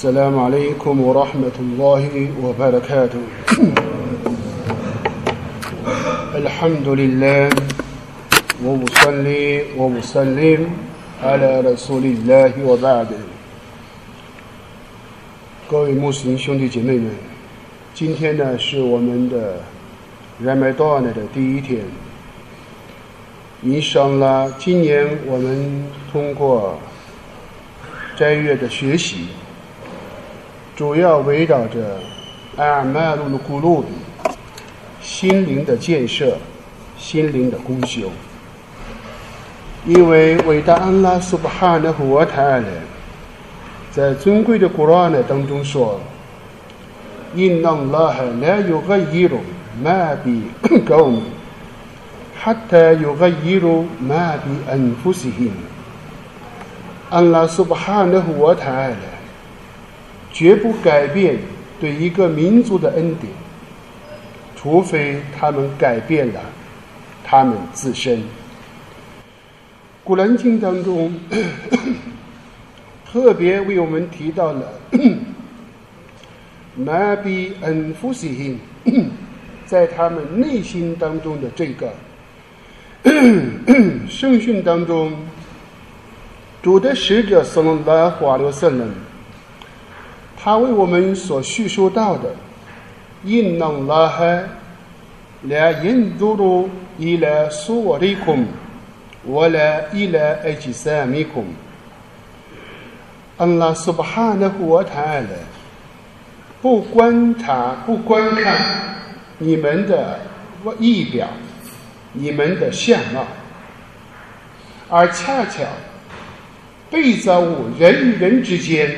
[0.00, 3.23] السلام عليكم ورحمة الله وبركاته
[6.35, 7.49] الحمد لله
[8.63, 10.61] وأصلي وأسلم
[11.23, 13.07] على رسول الله وبعد
[15.67, 17.11] 各位穆斯林兄弟姐妹们，
[17.93, 19.59] 今天呢是我们的
[20.41, 21.81] Ramadan 的第一天。
[23.63, 25.83] 印上了，今年我们
[26.13, 26.79] 通过
[28.15, 29.27] 斋月的学习，
[30.81, 31.99] 主要围绕着
[32.57, 33.89] 艾尔麦露的古路的
[34.99, 36.35] 心灵的建设、
[36.97, 38.09] 心灵的功修。
[39.85, 42.63] 因为伟大安拉苏布哈的和阿台尔，
[43.91, 44.93] 在尊贵的古鲁
[45.29, 46.01] 当中说
[47.35, 48.25] ：“Inna Allaha。”
[57.11, 58.95] 安拉苏布哈的和阿台尔。
[60.41, 61.37] 绝不改变
[61.79, 63.31] 对一个民族的恩典，
[64.55, 66.39] 除非他们改变了
[67.23, 68.23] 他们自身。
[70.03, 71.13] 古兰经当中。
[73.05, 74.71] 特别为我们提到了
[76.75, 78.57] 马比恩夫西辛
[79.67, 81.93] 在他们内心当中的这个
[84.09, 85.13] 圣训当中，
[86.63, 88.89] 主的使者斯隆拉华罗瑟人，
[90.43, 92.33] 他为我们所叙述到的，
[93.23, 94.25] 因能拉哈
[95.43, 98.47] 来引导路伊来苏瓦利孔，
[99.23, 101.45] 我来伊来埃及萨米孔。
[103.37, 105.29] 安拉苏巴哈的活态了，
[106.59, 108.55] 不观察、不观看
[109.37, 110.19] 你们的
[110.79, 111.27] 仪表、
[112.13, 113.27] 你们的相貌，
[114.89, 115.63] 而恰巧
[116.89, 118.91] 被造物人与人之间，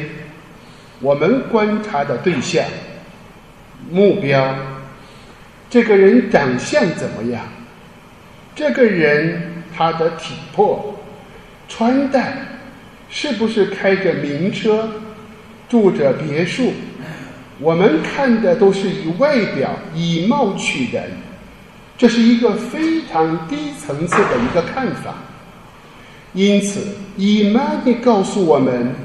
[1.03, 2.65] 我们观察的对象、
[3.91, 4.55] 目标，
[5.69, 7.45] 这个人长相怎么样？
[8.55, 10.99] 这个人他的体魄、
[11.69, 12.37] 穿戴。
[13.15, 14.89] 是不是开着名车，
[15.69, 16.73] 住着别墅？
[17.59, 21.11] 我们看的都是以外表、以貌取人，
[21.95, 25.13] 这是一个非常低层次的一个看法。
[26.33, 26.80] 因此，
[27.15, 28.95] 以曼尼告诉我们，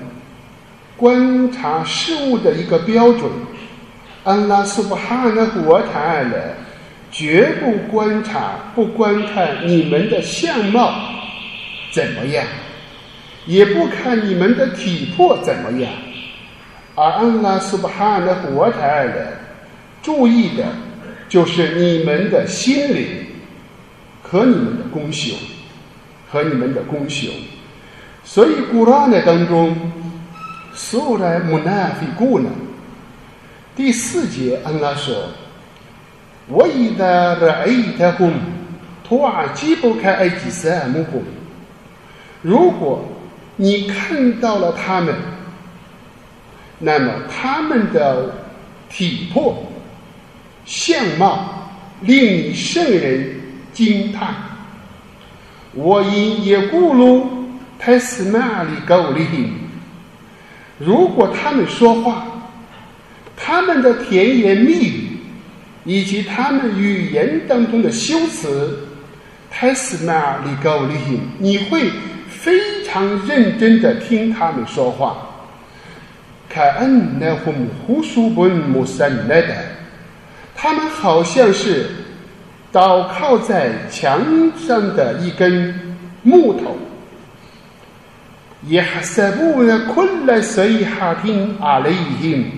[0.99, 3.31] 观察事物的一个标准，
[4.25, 6.55] 安拉苏布哈纳古尔塔尔
[7.11, 10.93] 绝不观察、不观看你们的相貌
[11.91, 12.45] 怎么样。
[13.47, 15.91] 也不看你们的体魄怎么样，
[16.95, 19.39] 而安拉苏巴哈的活台的
[20.03, 20.67] 注意的，
[21.31, 23.07] 就是你们的心灵
[24.21, 25.33] 和你们的功修，
[26.29, 27.31] 和你们的功修。
[28.23, 29.75] 所以古兰的当中，
[30.81, 32.49] 苏来穆纳菲古呢，
[33.75, 35.13] 第四节安拉说
[36.47, 37.69] ：“我以的来
[37.99, 38.33] 他红，
[39.03, 41.21] 托尔基不开埃及塞姆红。”
[42.43, 43.05] 如果
[43.57, 45.13] 你看到了他们，
[46.79, 48.33] 那么他们的
[48.89, 49.67] 体魄、
[50.65, 51.73] 相貌
[52.03, 53.35] 令你圣人
[53.73, 54.33] 惊叹。
[55.75, 57.27] 我因也咕噜
[57.81, 59.68] 泰斯玛里高利丁。
[60.79, 62.27] 如果他们说话，
[63.37, 65.19] 他们的甜言蜜语
[65.85, 68.79] 以及他们语言当中的修辞，
[69.51, 71.91] 泰斯玛里高利丁，你会。
[72.31, 75.17] 非常认真的听他们说话，
[76.49, 79.55] 看恩那红胡书本木森来的，
[80.55, 81.91] 他们好像是
[82.71, 84.23] 倒靠在墙
[84.57, 86.79] 上的一根木头。
[88.63, 92.51] 也还舍不得困来随哈听阿雷音，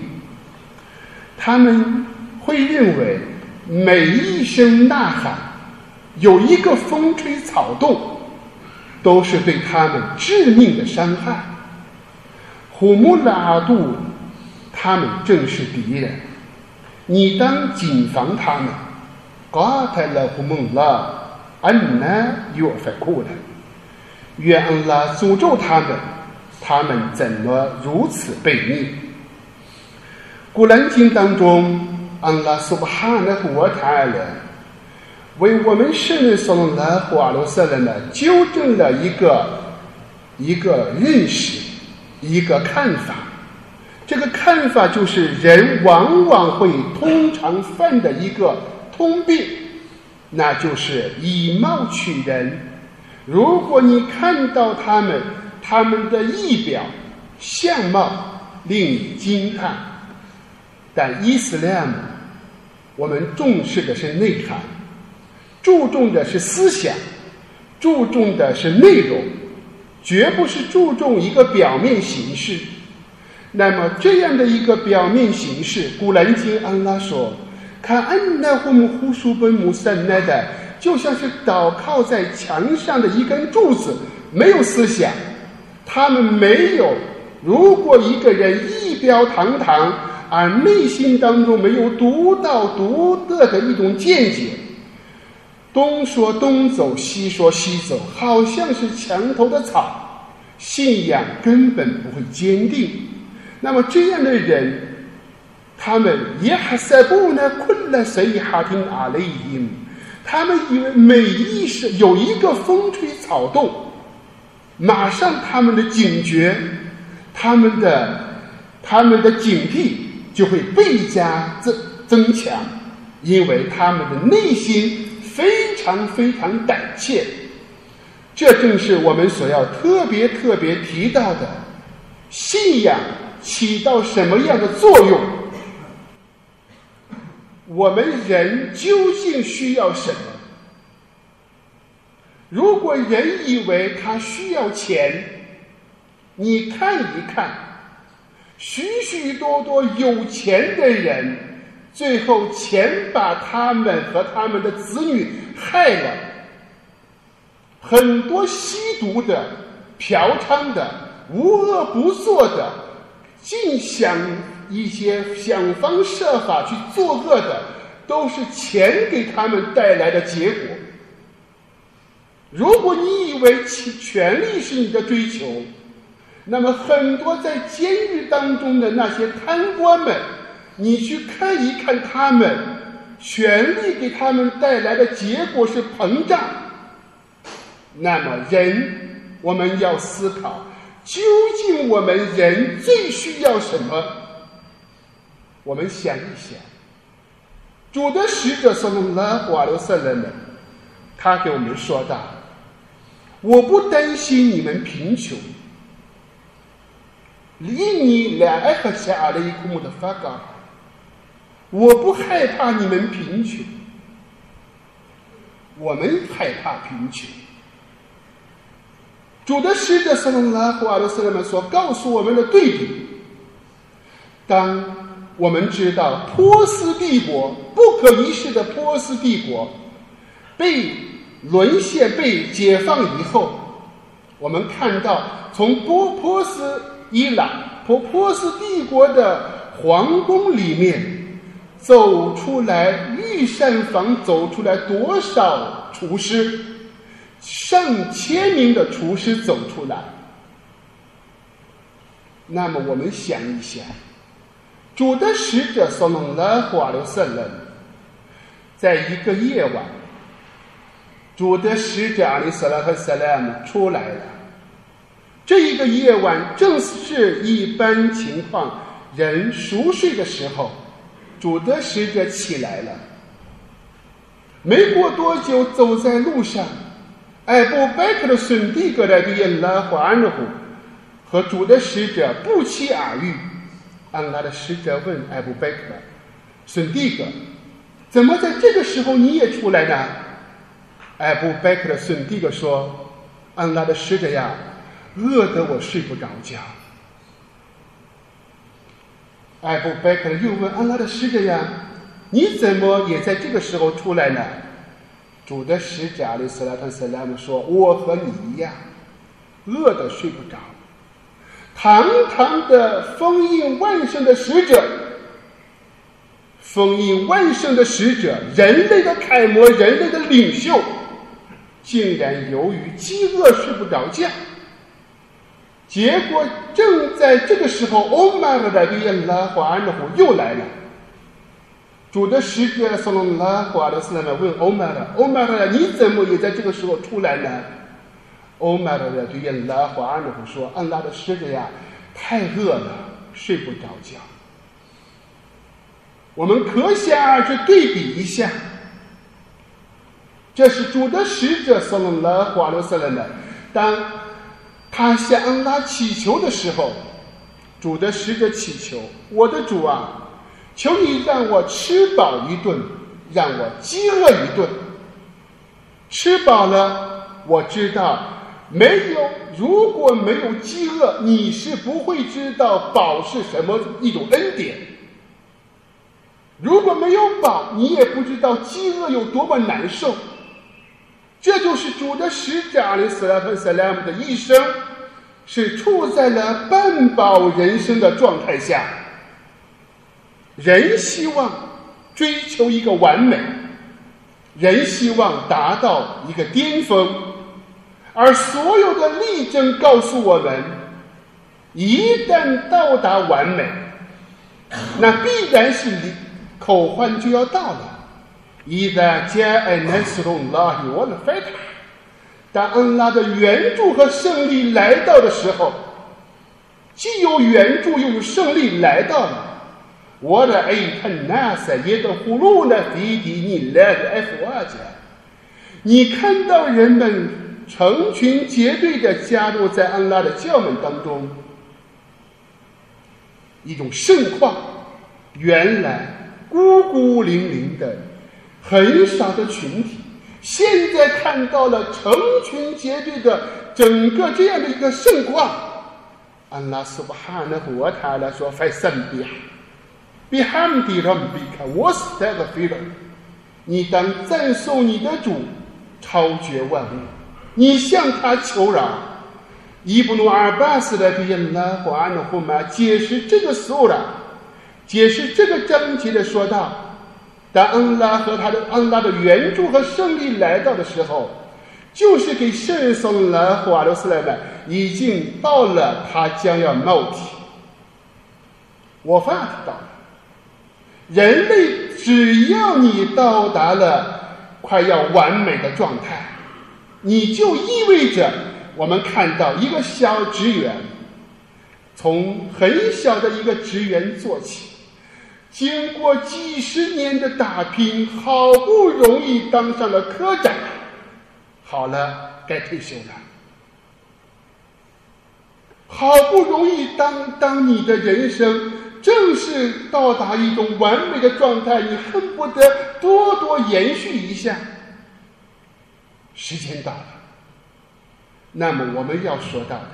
[1.37, 2.05] 他们
[2.39, 3.19] 会认为
[3.67, 5.33] 每一声呐喊
[6.19, 7.99] 有一个风吹草动。
[9.03, 11.43] 都是对他们致命的伤害。
[12.71, 13.95] 虎木拉杜，
[14.71, 16.19] 他们正是敌人，
[17.07, 18.67] 你当谨防他们。
[19.51, 21.09] 嘎泰拉胡蒙拉，
[21.61, 23.29] 安南约费库的，
[24.41, 25.89] 愿安拉诅咒他们，
[26.59, 28.87] 他们怎么如此悖逆？
[30.51, 31.79] 古兰经当中，
[32.19, 34.11] 安拉苏巴哈纳胡瓦塔尔。
[35.39, 39.47] 为我们圣人所罗门和阿罗塞人呢，纠正了一个
[40.37, 41.59] 一个认识，
[42.19, 43.15] 一个看法。
[44.05, 48.57] 这个看法就是人往往会通常犯的一个
[48.95, 49.41] 通病，
[50.29, 52.59] 那就是以貌取人。
[53.31, 55.21] 如果你看到他们
[55.61, 56.81] 他们的仪表、
[57.39, 59.73] 相貌令你惊叹。
[60.93, 61.87] 但伊斯兰，
[62.97, 64.59] 我们重视的是内涵，
[65.61, 66.93] 注重的是思想，
[67.79, 69.23] 注重的是内容，
[70.03, 72.57] 绝不是注重一个表面形式。
[73.53, 77.33] 那么这样的一个表面形式，古兰经安拉说
[77.81, 80.45] ：“看安那胡姆胡苏本姆三奈的，
[80.81, 83.95] 就像是倒靠在墙上的一根柱子，
[84.33, 85.09] 没有思想。
[85.85, 86.93] 他们没有。
[87.41, 89.93] 如果一个人仪表堂堂。”
[90.33, 94.51] 而内心当中没有独到独特的一种见解，
[95.73, 102.91] 东说东走，西说西走，好像是墙头的草，信仰根本不会坚定。
[103.59, 104.81] 那么这样的人，
[105.77, 107.49] 他们也还塞不呢？
[107.65, 109.69] 困了谁哈听阿雷音？
[110.25, 113.91] 他们以为每一时有一个风吹草动，
[114.77, 116.55] 马上他们的警觉，
[117.33, 118.37] 他们的
[118.81, 120.11] 他们的警惕。
[120.33, 121.75] 就会倍加增
[122.07, 122.57] 增强，
[123.21, 127.25] 因为他们的内心非常非常胆怯。
[128.33, 131.49] 这正是我们所要特别特别提到的，
[132.29, 132.97] 信仰
[133.41, 135.19] 起到什么样的作用？
[137.73, 140.19] 我们人究竟需要什么？
[142.49, 145.23] 如果人以为他需要钱，
[146.35, 147.49] 你看一看。
[148.57, 151.37] 许许多多有钱的人，
[151.93, 156.13] 最后钱把他们和他们的子女害了。
[157.79, 159.49] 很多吸毒的、
[159.97, 160.93] 嫖娼的、
[161.31, 162.71] 无恶不作的，
[163.41, 164.15] 尽想
[164.71, 167.61] 一些想方设法去作恶的，
[168.07, 170.61] 都是钱给他们带来的结果。
[172.49, 175.45] 如果你以为权权力是你的追求，
[176.45, 180.15] 那么，很多在监狱当中的那些贪官们，
[180.75, 182.57] 你去看一看他们，
[183.19, 186.39] 权力给他们带来的结果是膨胀。
[187.99, 190.65] 那么，人我们要思考，
[191.05, 191.21] 究
[191.57, 194.03] 竟我们人最需要什么？
[195.63, 196.57] 我们想一想，
[197.91, 200.31] 主的使者说了拉瓦留色人们，
[201.17, 202.19] 他给我们说道
[203.41, 205.37] ：“我不担心你们贫穷。”
[207.59, 210.41] 离你两爱和下的一个木的发高，
[211.69, 213.63] 我不害怕你们贫穷，
[215.77, 217.29] 我们害怕贫穷。
[219.45, 223.07] 主的使者圣拉胡阿鲁斯人们所告诉我们的对比，
[224.47, 225.00] 当
[225.41, 229.67] 我们知道波斯帝国不可一世的波斯帝国
[230.55, 230.91] 被
[231.41, 233.55] 沦陷、被解放以后，
[234.37, 236.79] 我们看到从波波斯。
[237.13, 237.49] 伊朗
[237.85, 241.39] 波波斯帝国的皇宫里面
[241.77, 246.57] 走出来御膳房走出来多少厨师？
[247.41, 249.97] 上千名的厨师走出来。
[252.47, 253.83] 那么我们想一想，
[254.95, 257.49] 主的使者所弄的华留圣人，
[258.77, 259.83] 在一个夜晚，
[261.35, 264.21] 主的使者阿里斯拉和萨拉姆出来了。
[265.45, 268.79] 这一个夜晚，正是一般情况
[269.15, 270.71] 人熟睡的时候，
[271.39, 272.91] 主的使者起来了。
[274.61, 276.63] 没过多久，走在路上，
[277.45, 280.43] 艾布拜克的孙弟格来对安拉话安了呼，
[281.29, 283.33] 和主的使者不期而遇。
[284.11, 285.77] 安拉的使者问艾布贝克
[286.65, 287.25] ：“孙弟格，
[288.09, 290.07] 怎么在这个时候你也出来呢？”
[291.17, 293.09] 艾布贝克的孙弟格说
[293.55, 294.51] ：“安拉的使者呀。”
[295.17, 296.57] 饿得我睡不着觉。
[299.59, 301.59] 艾布贝克又问安拉的使者呀
[302.31, 304.41] ：“你怎么也在这个时候出来呢？”
[305.45, 308.71] 主的使者阿里斯拉特斯拉姆说：“我和你一样，
[309.65, 310.57] 饿得睡不着。”
[311.81, 314.83] 堂堂的封印万圣的使者，
[316.59, 320.79] 封印万圣的使者，人类的楷模，人类的领袖，
[321.81, 324.27] 竟然由于饥饿睡不着觉。
[325.87, 326.45] 结果
[326.75, 330.63] 正在这个时候，欧玛尔的利亚拉华安的虎又来了。
[332.11, 337.49] 主的使者送了拉华的斯拉问欧玛尔：“欧玛尔，你怎么也在这个时候出来呢？”
[338.61, 341.67] 欧玛尔的对亚拉华安的虎说：“安拉的使者呀，
[342.15, 342.91] 太饿了，
[343.33, 344.17] 睡不着觉。”
[346.35, 348.49] 我们可想而知，对比一下，
[350.55, 353.29] 这是主的使者送了拉华的斯拉的
[353.73, 354.21] 当。
[354.93, 356.91] 他向安拉祈求的时候，
[357.79, 359.01] 主的使者祈求
[359.31, 360.29] ：“我的主啊，
[360.75, 362.77] 求你让我吃饱一顿，
[363.33, 364.69] 让我饥饿一顿。
[366.09, 368.21] 吃饱了，我知道
[368.71, 374.77] 没有；如果没有饥饿，你是不会知道饱是什么一种恩典。
[376.61, 380.15] 如果没有饱，你也不知道饥饿有多么难受。
[381.41, 384.57] 这就是主的使者阿里斯拉特·萨拉姆的一生。”
[385.43, 388.83] 是处在了半饱人生的状态下。
[390.55, 391.51] 人希望
[392.15, 393.37] 追求一个完美，
[394.57, 397.30] 人希望达到一个巅峰，
[398.21, 400.53] 而所有的例证告诉我们，
[401.73, 403.65] 一旦到达完美，
[404.99, 406.13] 那必然是离
[406.59, 407.99] 口欢就要到了。
[408.65, 411.47] 一旦加尔奈斯隆拉有了飞塔。
[412.51, 415.73] 当安拉的援助和胜利来到的时候，
[416.93, 419.45] 既有援助又有胜利来到了。
[420.19, 422.75] 我的爱看那塞耶的呼噜呢？
[422.93, 424.73] 弟弟，你来的 F 二家，
[425.81, 431.25] 你看到人们成群结队的加入在安拉的教门当中，
[433.63, 434.53] 一种盛况。
[435.39, 436.05] 原来
[436.49, 437.95] 孤孤零零的
[438.61, 439.99] 很少的群体。
[440.41, 442.11] 现在看到了成
[442.43, 445.49] 群结队的整个这样的一个盛况，
[446.49, 449.25] 安拉苏巴哈纳胡瓦塔拉说：“费森比，
[450.29, 452.75] 比罕迪拉比卡，我是带个飞了。
[453.63, 455.41] 你当赞颂你的主，
[456.01, 456.99] 超绝万物，
[457.55, 458.89] 你向他求饶。
[459.83, 463.97] 伊布努尔巴斯的这些拉和安拉胡玛解释这个苏拉，
[464.85, 466.71] 解释这个章节的说道。”
[467.53, 471.29] 当恩拉和他的恩拉的援助和胜利来到的时候，
[471.93, 474.39] 就是给圣人送了和阿罗斯莱曼
[474.69, 477.23] 已经到了他将要冒起。
[479.03, 479.73] 我发知道，
[481.09, 484.21] 人类只要你到达了
[484.61, 486.25] 快要完美的状态，
[487.01, 488.31] 你就意味着
[488.75, 490.75] 我们看到一个小职员，
[491.95, 494.69] 从很小的一个职员做起。
[495.49, 500.53] 经过几十年的打拼，好不容易当上了科长，
[501.65, 503.13] 好了，该退休了。
[505.87, 514.55] 好不容易当当你的人生正式到达一种完美的状态，你恨不得多多延续一下。
[516.43, 517.05] 时间到了，
[518.53, 519.87] 那么我们要说到的，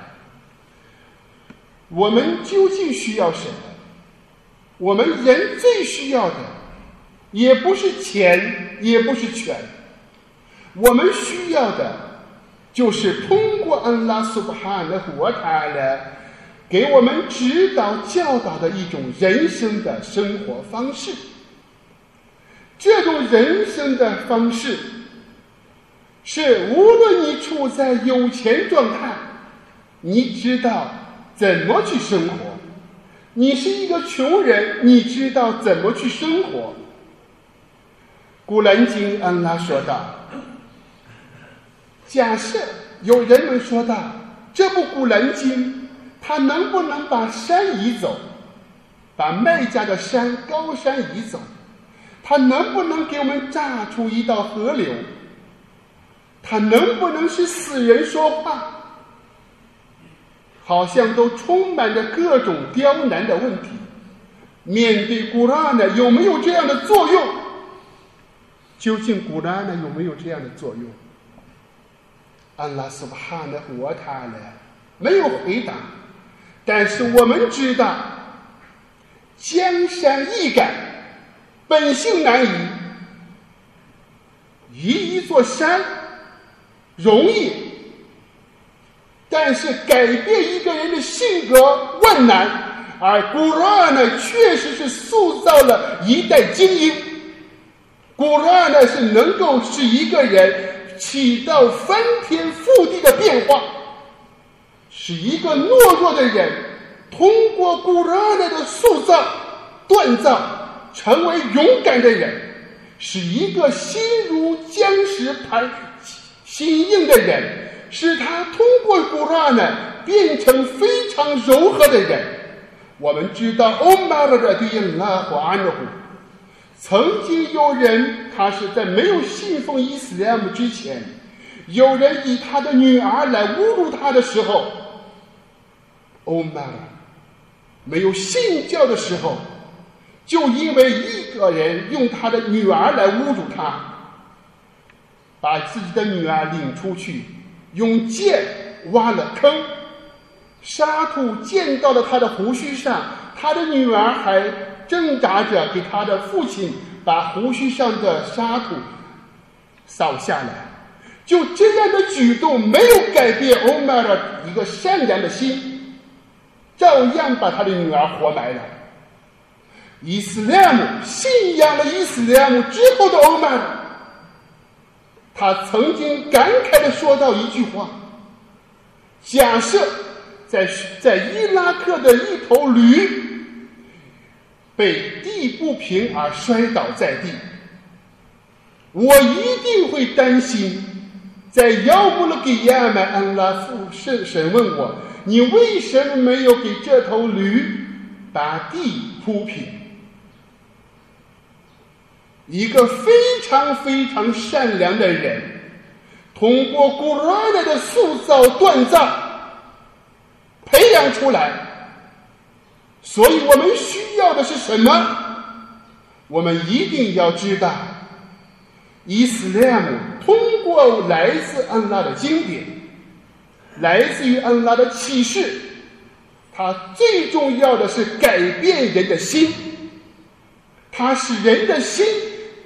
[1.90, 3.54] 我们究竟需要什么？
[4.78, 6.36] 我们人最需要的，
[7.32, 9.56] 也不是钱，也不是权，
[10.72, 12.22] 我们需要的，
[12.72, 16.12] 就是通过安拉苏布哈的国塔来
[16.66, 21.12] 给我们指导教导的一种人生的生活方式。
[22.78, 24.78] 这种人生的方式，
[26.30, 29.14] 是无论你处在有钱状态，
[30.02, 30.90] 你知道
[31.34, 32.34] 怎么去生活。
[33.32, 36.74] 你是一个穷人，你知道怎么去生活？
[38.44, 40.16] 古兰经安拉说道
[42.06, 42.58] ：“假设
[43.00, 44.12] 有人们说道，
[44.52, 45.88] 这部古兰经，
[46.20, 48.20] 它能不能把山移走，
[49.16, 51.40] 把麦家的山高山移走？
[52.22, 54.92] 它能不能给我们炸出一道河流？
[56.48, 58.74] 他能不能使死人说话？”
[60.64, 63.70] 好像都充满着各种刁难的问题。
[64.64, 67.26] 面对古兰呢，有没有这样的作用？
[68.78, 70.84] 究竟古兰呢有没有这样的作用？
[72.56, 74.34] 安拉苏巴哈的和他呢
[74.98, 75.72] 没有回答。
[76.66, 77.96] 但是我们知道，
[79.38, 80.70] 江山易改，
[81.66, 82.48] 本性难移。
[84.70, 85.80] 移一座山
[86.98, 87.50] 容易。
[89.30, 91.60] 但是改变一个人的性格
[92.02, 92.50] 万难，
[92.98, 96.92] 而古兰呢，确实是塑造了一代精英。
[98.16, 103.62] 古兰呢，是能够使一个人起到翻天覆地的变化，
[104.90, 106.50] 使一个懦弱的人
[107.10, 109.22] 通过古兰的塑造、
[109.86, 110.40] 锻造，
[110.94, 112.30] 成为勇敢的人；
[112.98, 115.70] 使一个心如僵石盘、
[116.58, 117.68] 心硬的人。
[117.90, 122.22] 使他通过古拉呢变成非常柔和的人。
[122.98, 125.72] 我们知道欧玛尔的对应拉和安德
[126.78, 131.02] 曾经有人他是在没有信奉伊斯兰之前，
[131.68, 134.66] 有人以他的女儿来侮辱他的时候，
[136.24, 136.68] 欧玛尔
[137.84, 139.38] 没有信教的时候，
[140.26, 143.87] 就因为一个人用他的女儿来侮辱他，
[145.40, 147.24] 把自己的女儿领出去，
[147.74, 148.42] 用剑
[148.92, 149.52] 挖了坑，
[150.62, 153.02] 沙土溅到了他的胡须上，
[153.40, 154.42] 他的女儿还
[154.86, 156.72] 挣扎着给他的父亲
[157.04, 158.74] 把胡须上的沙土
[159.86, 160.66] 扫下来。
[161.24, 165.94] 就这样的举动没有改变欧麦的一个善良的心，
[166.76, 168.62] 照样把他的女儿活埋了。
[170.00, 173.77] 伊斯兰姆信仰了伊斯兰姆之后的欧麦尔，
[175.38, 177.88] 他曾经感慨的说到一句话：
[179.24, 179.80] 假设
[180.48, 180.68] 在
[181.00, 183.44] 在伊拉克的一头驴
[184.74, 187.30] 被地不平而摔倒在地，
[188.92, 190.82] 我一定会担心。
[191.50, 197.86] 在要不了给亚曼安拉父审审问我，你为什么没有给这头驴
[198.32, 199.77] 把地铺平？
[202.48, 203.12] 一个非
[203.46, 205.42] 常非常善良的人，
[206.34, 209.06] 通过古尔来的塑造锻造
[210.64, 211.52] 培养出来，
[213.02, 215.16] 所以我们需要的是什么？
[216.28, 217.72] 我们一定要知道。
[219.04, 222.64] 伊斯兰通过来自安拉的经典，
[223.80, 225.60] 来自于安拉的启示，
[226.54, 229.50] 它最重要的是改变人的心，
[230.92, 232.04] 它使人的心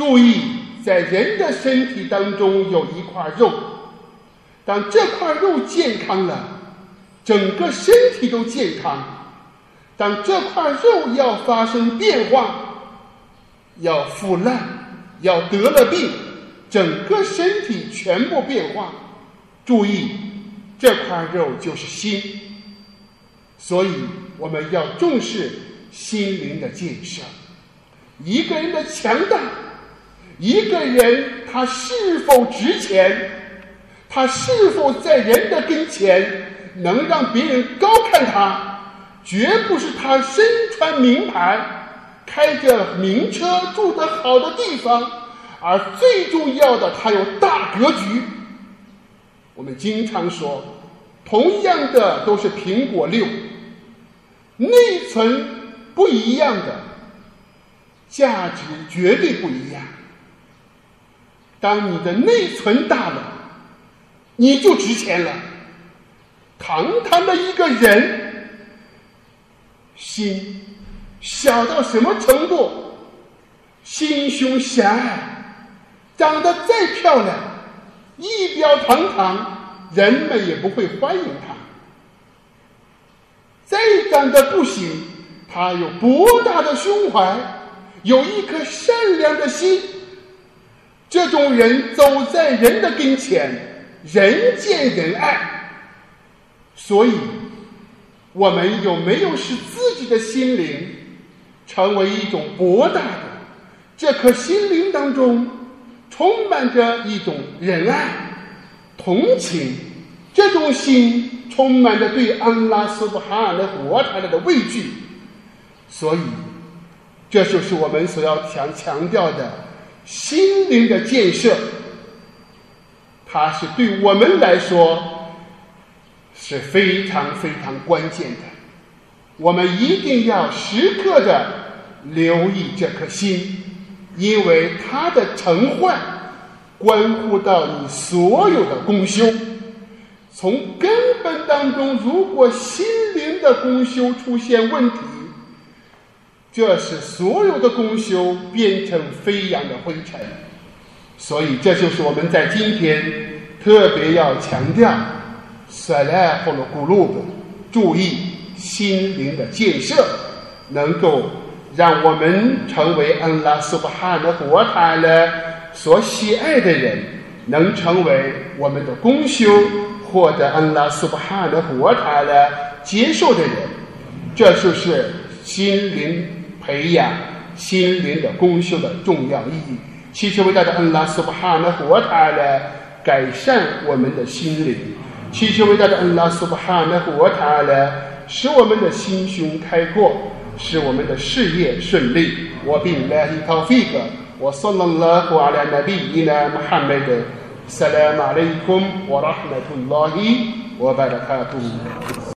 [0.00, 0.40] 注意，
[0.82, 3.52] 在人的身体当中有一块肉，
[4.64, 6.58] 当这块肉健康了，
[7.22, 8.96] 整个身体都健康；
[9.98, 12.78] 当这块肉要发生变化，
[13.80, 14.78] 要腐烂。”
[15.20, 16.08] 要得了病，
[16.70, 18.90] 整个身体全部变化。
[19.66, 20.12] 注意，
[20.78, 22.40] 这块肉就是心，
[23.58, 23.90] 所以
[24.38, 25.52] 我们要重视
[25.92, 27.20] 心灵的建设。
[28.24, 29.38] 一个人的强大，
[30.40, 33.30] 一个人他是否值钱，
[34.08, 38.80] 他是否在人的跟前能让别人高看他，
[39.22, 40.44] 绝不是他身
[40.76, 41.76] 穿名牌。
[42.26, 45.04] 开着名车住得好的地方，
[45.60, 48.22] 而最重要的，他有大格局。
[49.56, 50.62] 我们经常说，
[51.24, 53.26] 同样的都是苹果六，
[54.58, 54.76] 内
[55.12, 55.44] 存
[55.92, 56.76] 不一样的，
[58.08, 59.82] 价值绝对不一样。
[61.60, 63.32] 当你的内存大了，
[64.36, 65.32] 你就值钱了。
[66.58, 68.48] 堂堂的一个人，
[69.94, 70.66] 心。
[71.20, 72.70] 小到什么程度？
[73.84, 75.18] 心胸狭隘，
[76.16, 77.36] 长得再漂亮，
[78.16, 81.54] 仪表堂堂，人们也不会欢迎他。
[83.66, 83.78] 再
[84.10, 85.02] 长得不行，
[85.46, 87.36] 他有博大的胸怀，
[88.02, 89.82] 有一颗善良的心。
[91.10, 93.50] 这种人走在人的跟前，
[94.10, 95.74] 人见人爱。
[96.74, 97.12] 所以，
[98.32, 100.86] 我们有没有使自己的心灵？
[101.66, 103.22] 成为一种博大的，
[103.96, 105.48] 这颗心灵当中
[106.10, 108.08] 充满着一种仁爱、
[108.96, 109.76] 同情，
[110.34, 114.90] 这种心充满着对安拉斯布哈尔的国泰的畏惧，
[115.88, 116.18] 所以
[117.30, 119.52] 这就是我们所要强强调的
[120.10, 121.56] 心灵的建设，
[123.24, 125.30] 它是对我们来说
[126.34, 128.38] 是非常非常关键的，
[129.36, 131.70] 我们一定要时刻的。
[132.14, 133.62] 留意这颗心，
[134.16, 135.98] 因为它的成坏
[136.78, 139.30] 关乎到你所有的功修。
[140.32, 140.90] 从根
[141.22, 144.96] 本当中，如果心灵的功修出现问题，
[146.52, 150.20] 这是所有的功修变成飞扬的灰尘。
[151.16, 153.02] 所以，这就是我们在今天
[153.62, 154.92] 特别要强调：
[155.68, 157.20] 色来或者古路的
[157.70, 158.18] 注意
[158.56, 160.04] 心灵的建设，
[160.68, 161.30] 能够。
[161.76, 165.32] 让我们成为安拉苏巴哈的国塔的
[165.72, 167.00] 所喜爱的人，
[167.46, 169.48] 能成为我们的公修，
[170.04, 172.50] 获得安拉苏巴哈的国塔的
[172.82, 173.52] 接受的人。
[174.34, 175.12] 这就是
[175.44, 176.26] 心灵
[176.65, 177.11] 培养、
[177.55, 179.77] 心灵的功修的重要意义。
[180.11, 182.61] 祈求伟大的安拉苏巴哈纳活塔来
[183.03, 184.75] 改善我们的心灵，
[185.31, 187.91] 祈求伟大的安拉苏巴哈纳活塔来
[188.27, 192.49] 使我们的心胸开阔，使我们的事业顺利。
[192.63, 193.87] 我并来一套 fig，
[194.39, 197.21] 我送了拉胡阿拉纳比伊拉穆罕默德。
[197.67, 200.15] السلام عليكم ورحمة الله
[200.79, 201.65] وبركاته